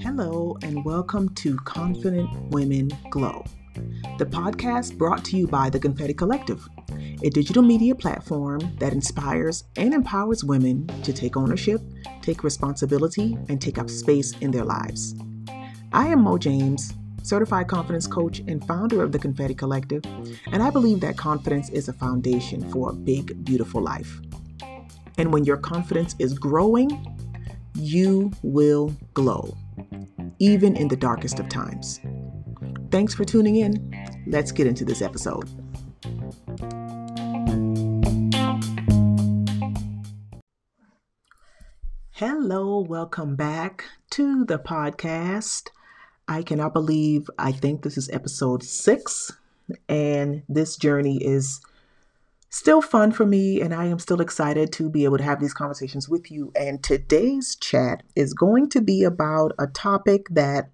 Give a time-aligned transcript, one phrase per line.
[0.00, 3.44] Hello, and welcome to Confident Women Glow,
[4.18, 6.64] the podcast brought to you by the Confetti Collective,
[7.24, 11.80] a digital media platform that inspires and empowers women to take ownership,
[12.22, 15.16] take responsibility, and take up space in their lives.
[15.92, 16.94] I am Mo James,
[17.24, 20.04] certified confidence coach and founder of the Confetti Collective,
[20.52, 24.20] and I believe that confidence is a foundation for a big, beautiful life.
[25.16, 27.16] And when your confidence is growing,
[27.74, 29.56] you will glow,
[30.38, 32.00] even in the darkest of times.
[32.90, 33.92] Thanks for tuning in.
[34.26, 35.48] Let's get into this episode.
[42.10, 45.68] Hello, welcome back to the podcast.
[46.26, 49.32] I cannot believe I think this is episode six,
[49.88, 51.60] and this journey is
[52.54, 55.52] still fun for me, and I am still excited to be able to have these
[55.52, 56.52] conversations with you.
[56.54, 60.70] And today's chat is going to be about a topic that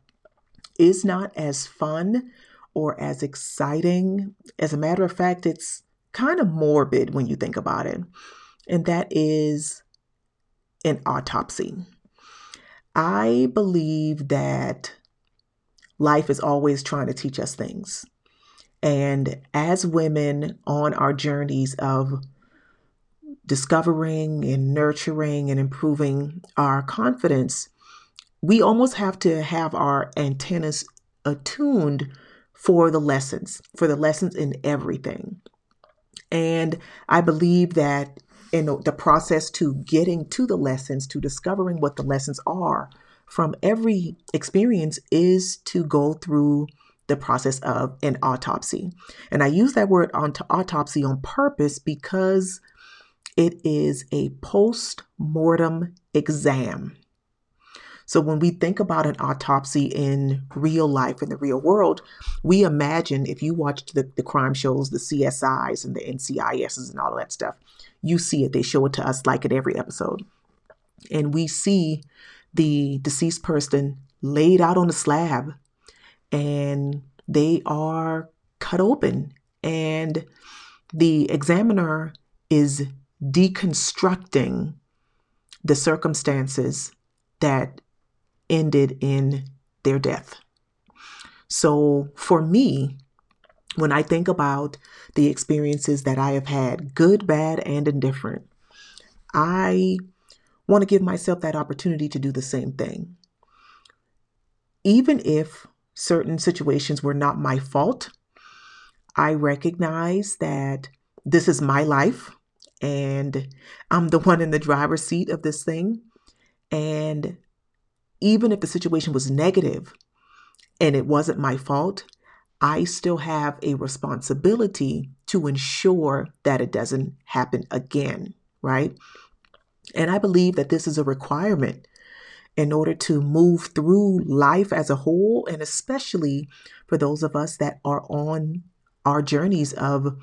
[0.79, 2.33] is not as fun
[2.75, 4.35] or as exciting.
[4.59, 5.83] As a matter of fact, it's
[6.13, 8.03] kind of morbid when you think about it,
[8.69, 9.83] and that is
[10.85, 11.75] an autopsy.
[12.95, 14.93] I believe that
[15.99, 18.05] life is always trying to teach us things.
[18.83, 22.23] And as women on our journeys of
[23.45, 27.69] discovering and nurturing and improving our confidence,
[28.41, 30.87] we almost have to have our antennas
[31.25, 32.09] attuned
[32.55, 35.41] for the lessons, for the lessons in everything.
[36.31, 41.97] And I believe that in the process to getting to the lessons, to discovering what
[41.97, 42.91] the lessons are
[43.27, 46.67] from every experience, is to go through
[47.11, 48.93] the process of an autopsy.
[49.31, 52.61] And I use that word autopsy on purpose because
[53.37, 56.97] it is a post mortem exam.
[58.07, 62.03] So when we think about an autopsy in real life, in the real world,
[62.43, 66.99] we imagine if you watched the, the crime shows, the CSIs and the NCISs and
[66.99, 67.55] all of that stuff,
[68.03, 68.53] you see it.
[68.53, 70.25] They show it to us like at every episode.
[71.11, 72.03] And we see
[72.53, 75.55] the deceased person laid out on the slab
[76.33, 79.33] and they are cut open
[79.63, 80.27] and
[80.93, 82.13] the examiner
[82.51, 82.87] is
[83.23, 84.75] deconstructing
[85.63, 86.91] the circumstances
[87.39, 87.81] that
[88.49, 89.45] ended in
[89.85, 90.35] their death.
[91.49, 92.99] So for me,
[93.77, 94.77] when I think about
[95.15, 98.47] the experiences that I have had, good, bad, and indifferent,
[99.33, 99.99] I
[100.67, 103.17] want to give myself that opportunity to do the same thing.
[104.83, 108.11] Even if certain situations were not my fault.
[109.17, 110.89] I recognize that
[111.25, 112.31] this is my life
[112.81, 113.49] and
[113.91, 116.03] I'm the one in the driver's seat of this thing.
[116.71, 117.37] And
[118.21, 119.93] even if the situation was negative
[120.81, 122.05] and it wasn't my fault,
[122.61, 128.95] I still have a responsibility to ensure that it doesn't happen again, right?
[129.95, 131.87] And I believe that this is a requirement
[132.61, 136.47] in order to move through life as a whole, and especially
[136.87, 138.63] for those of us that are on
[139.07, 140.19] our journeys of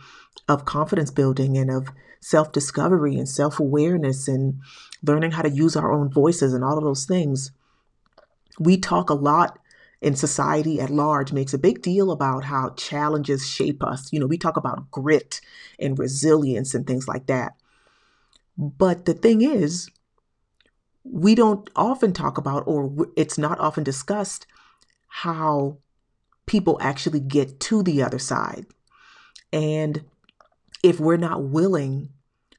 [0.47, 1.89] of confidence building and of
[2.21, 4.59] self discovery and self awareness and
[5.01, 7.51] learning how to use our own voices and all of those things.
[8.59, 9.57] We talk a lot
[9.99, 14.13] in society at large makes a big deal about how challenges shape us.
[14.13, 15.41] You know, we talk about grit
[15.79, 17.53] and resilience and things like that.
[18.59, 19.89] But the thing is,
[21.11, 24.45] we don't often talk about, or it's not often discussed,
[25.07, 25.77] how
[26.45, 28.65] people actually get to the other side.
[29.51, 30.05] And
[30.83, 32.09] if we're not willing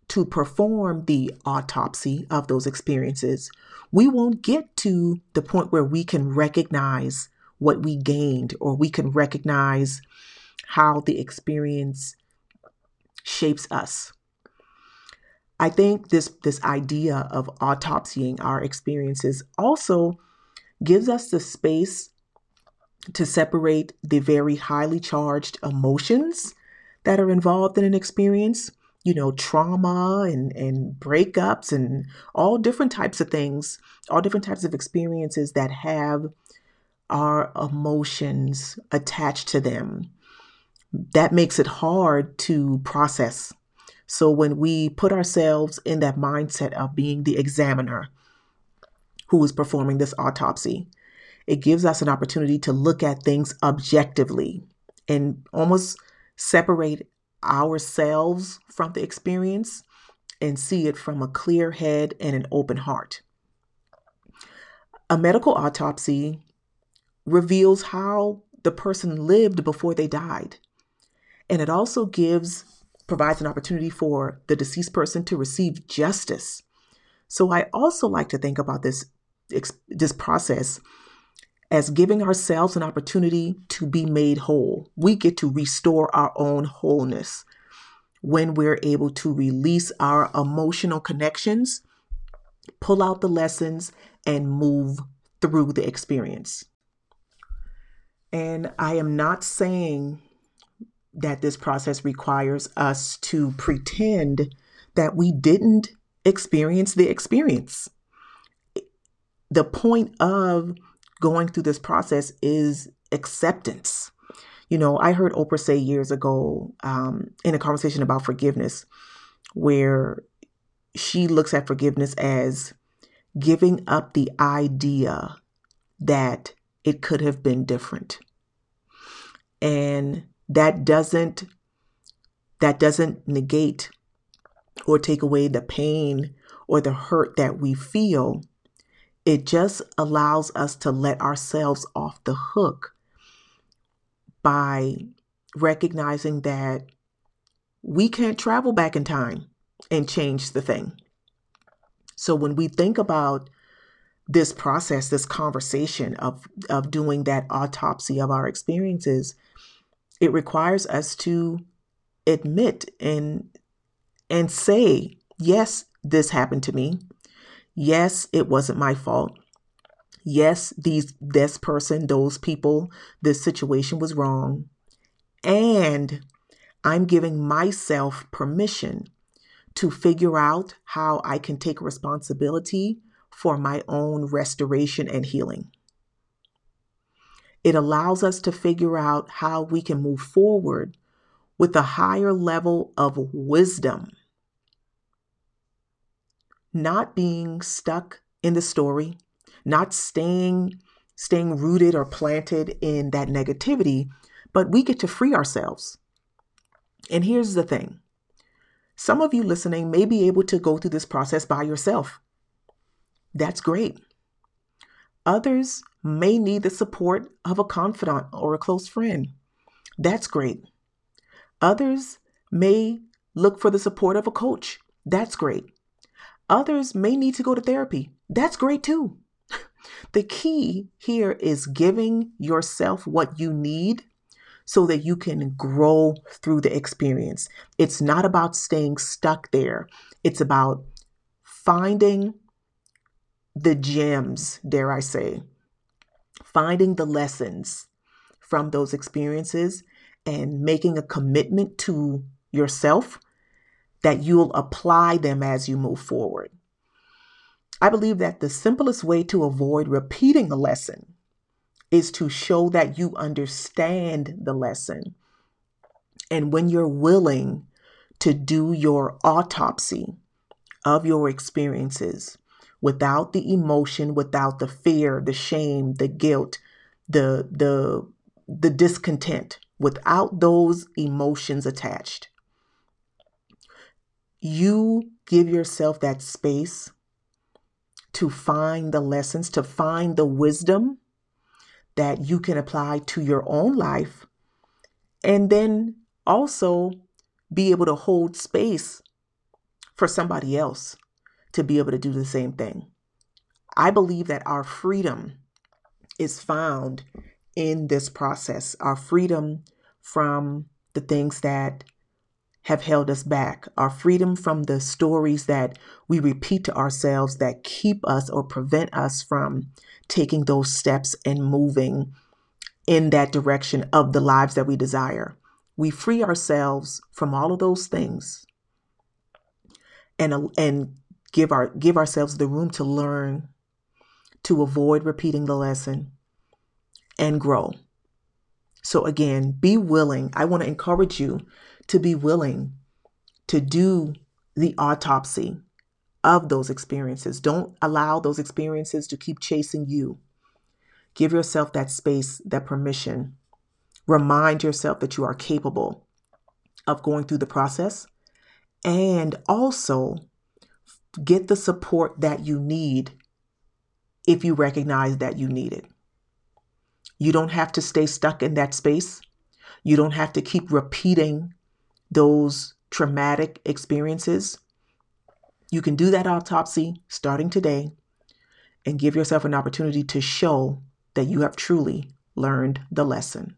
[0.08, 3.50] to perform the autopsy of those experiences,
[3.92, 8.88] we won't get to the point where we can recognize what we gained or we
[8.88, 10.00] can recognize
[10.68, 12.16] how the experience
[13.22, 14.12] shapes us.
[15.60, 20.18] I think this this idea of autopsying our experiences also
[20.82, 22.10] gives us the space
[23.12, 26.54] to separate the very highly charged emotions
[27.04, 28.70] that are involved in an experience,
[29.04, 33.78] you know, trauma and, and breakups and all different types of things,
[34.10, 36.26] all different types of experiences that have
[37.10, 40.10] our emotions attached to them.
[40.92, 43.52] That makes it hard to process
[44.08, 48.08] so when we put ourselves in that mindset of being the examiner
[49.28, 50.88] who is performing this autopsy,
[51.46, 54.64] it gives us an opportunity to look at things objectively
[55.08, 55.98] and almost
[56.36, 57.06] separate
[57.44, 59.82] ourselves from the experience
[60.40, 63.20] and see it from a clear head and an open heart.
[65.10, 66.40] A medical autopsy
[67.26, 70.56] reveals how the person lived before they died.
[71.50, 72.64] And it also gives
[73.08, 76.62] provides an opportunity for the deceased person to receive justice.
[77.26, 79.06] So I also like to think about this
[79.88, 80.78] this process
[81.70, 84.90] as giving ourselves an opportunity to be made whole.
[84.94, 87.44] We get to restore our own wholeness
[88.20, 91.80] when we're able to release our emotional connections,
[92.80, 93.90] pull out the lessons,
[94.26, 94.98] and move
[95.40, 96.66] through the experience.
[98.32, 100.20] And I am not saying
[101.20, 104.54] that this process requires us to pretend
[104.94, 105.90] that we didn't
[106.24, 107.88] experience the experience.
[109.50, 110.74] The point of
[111.20, 114.10] going through this process is acceptance.
[114.68, 118.84] You know, I heard Oprah say years ago um, in a conversation about forgiveness,
[119.54, 120.22] where
[120.94, 122.74] she looks at forgiveness as
[123.38, 125.36] giving up the idea
[126.00, 126.54] that
[126.84, 128.18] it could have been different.
[129.60, 131.44] And that doesn't
[132.60, 133.90] that doesn't negate
[134.86, 136.34] or take away the pain
[136.66, 138.42] or the hurt that we feel
[139.28, 142.94] it just allows us to let ourselves off the hook
[144.42, 144.96] by
[145.54, 146.84] recognizing that
[147.82, 149.46] we can't travel back in time
[149.90, 150.92] and change the thing.
[152.16, 153.50] So when we think about
[154.26, 159.34] this process, this conversation of, of doing that autopsy of our experiences,
[160.20, 161.60] it requires us to
[162.26, 163.48] admit and
[164.30, 166.98] and say, yes, this happened to me.
[167.74, 169.38] Yes, it wasn't my fault.
[170.24, 172.90] Yes, these this person, those people,
[173.22, 174.66] this situation was wrong.
[175.44, 176.24] And
[176.84, 179.04] I'm giving myself permission
[179.76, 182.98] to figure out how I can take responsibility
[183.30, 185.70] for my own restoration and healing.
[187.64, 190.96] It allows us to figure out how we can move forward
[191.58, 194.12] with a higher level of wisdom
[196.72, 199.18] not being stuck in the story,
[199.64, 200.80] not staying
[201.16, 204.08] staying rooted or planted in that negativity,
[204.52, 205.98] but we get to free ourselves.
[207.10, 207.98] And here's the thing.
[208.94, 212.20] Some of you listening may be able to go through this process by yourself.
[213.34, 213.98] That's great.
[215.26, 219.28] Others may need the support of a confidant or a close friend.
[219.96, 220.64] That's great.
[221.60, 222.18] Others
[222.50, 223.00] may
[223.34, 224.78] look for the support of a coach.
[225.04, 225.64] That's great.
[226.48, 228.10] Others may need to go to therapy.
[228.28, 229.18] That's great too.
[230.12, 234.04] The key here is giving yourself what you need
[234.64, 237.48] so that you can grow through the experience.
[237.78, 239.88] It's not about staying stuck there,
[240.22, 240.84] it's about
[241.42, 242.34] finding
[243.54, 245.42] the gems, dare I say,
[246.52, 247.86] finding the lessons
[248.40, 249.84] from those experiences
[250.24, 253.18] and making a commitment to yourself
[254.02, 256.50] that you'll apply them as you move forward.
[257.80, 261.14] I believe that the simplest way to avoid repeating a lesson
[261.90, 265.14] is to show that you understand the lesson.
[266.30, 267.66] And when you're willing
[268.20, 270.16] to do your autopsy
[270.84, 272.38] of your experiences
[272.80, 276.58] without the emotion, without the fear, the shame, the guilt,
[277.08, 278.06] the the
[278.46, 282.28] the discontent, without those emotions attached,
[284.40, 286.90] you give yourself that space
[288.12, 290.98] to find the lessons, to find the wisdom
[291.96, 294.24] that you can apply to your own life,
[295.22, 296.92] and then also
[297.52, 299.02] be able to hold space
[299.94, 300.96] for somebody else
[301.58, 302.86] to be able to do the same thing.
[303.76, 305.38] I believe that our freedom
[306.18, 307.04] is found
[307.56, 309.64] in this process, our freedom
[310.00, 311.84] from the things that
[312.62, 317.64] have held us back, our freedom from the stories that we repeat to ourselves that
[317.64, 319.68] keep us or prevent us from
[320.06, 322.12] taking those steps and moving
[322.86, 325.36] in that direction of the lives that we desire.
[325.76, 328.44] We free ourselves from all of those things
[330.18, 330.94] and and
[331.32, 333.48] give our give ourselves the room to learn
[334.44, 336.12] to avoid repeating the lesson
[337.18, 337.72] and grow.
[338.82, 340.30] So again, be willing.
[340.34, 341.40] I want to encourage you
[341.88, 342.72] to be willing
[343.48, 344.14] to do
[344.54, 345.58] the autopsy
[346.24, 347.40] of those experiences.
[347.40, 350.18] Don't allow those experiences to keep chasing you.
[351.14, 353.36] Give yourself that space, that permission.
[354.06, 356.06] Remind yourself that you are capable
[356.86, 358.06] of going through the process
[358.84, 360.16] and also
[361.24, 363.12] get the support that you need
[364.26, 365.86] if you recognize that you need it.
[367.18, 369.20] You don't have to stay stuck in that space.
[369.82, 371.54] You don't have to keep repeating
[372.10, 374.58] those traumatic experiences.
[375.70, 377.90] You can do that autopsy starting today
[378.86, 380.82] and give yourself an opportunity to show
[381.14, 383.56] that you have truly learned the lesson.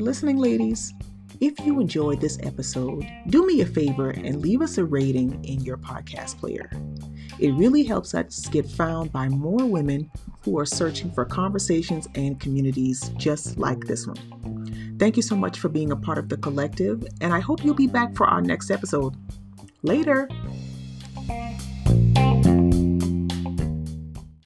[0.00, 0.94] For listening, ladies.
[1.40, 5.60] If you enjoyed this episode, do me a favor and leave us a rating in
[5.60, 6.70] your podcast player.
[7.38, 10.10] It really helps us get found by more women
[10.42, 14.96] who are searching for conversations and communities just like this one.
[14.98, 17.74] Thank you so much for being a part of the collective, and I hope you'll
[17.74, 19.14] be back for our next episode.
[19.82, 20.30] Later!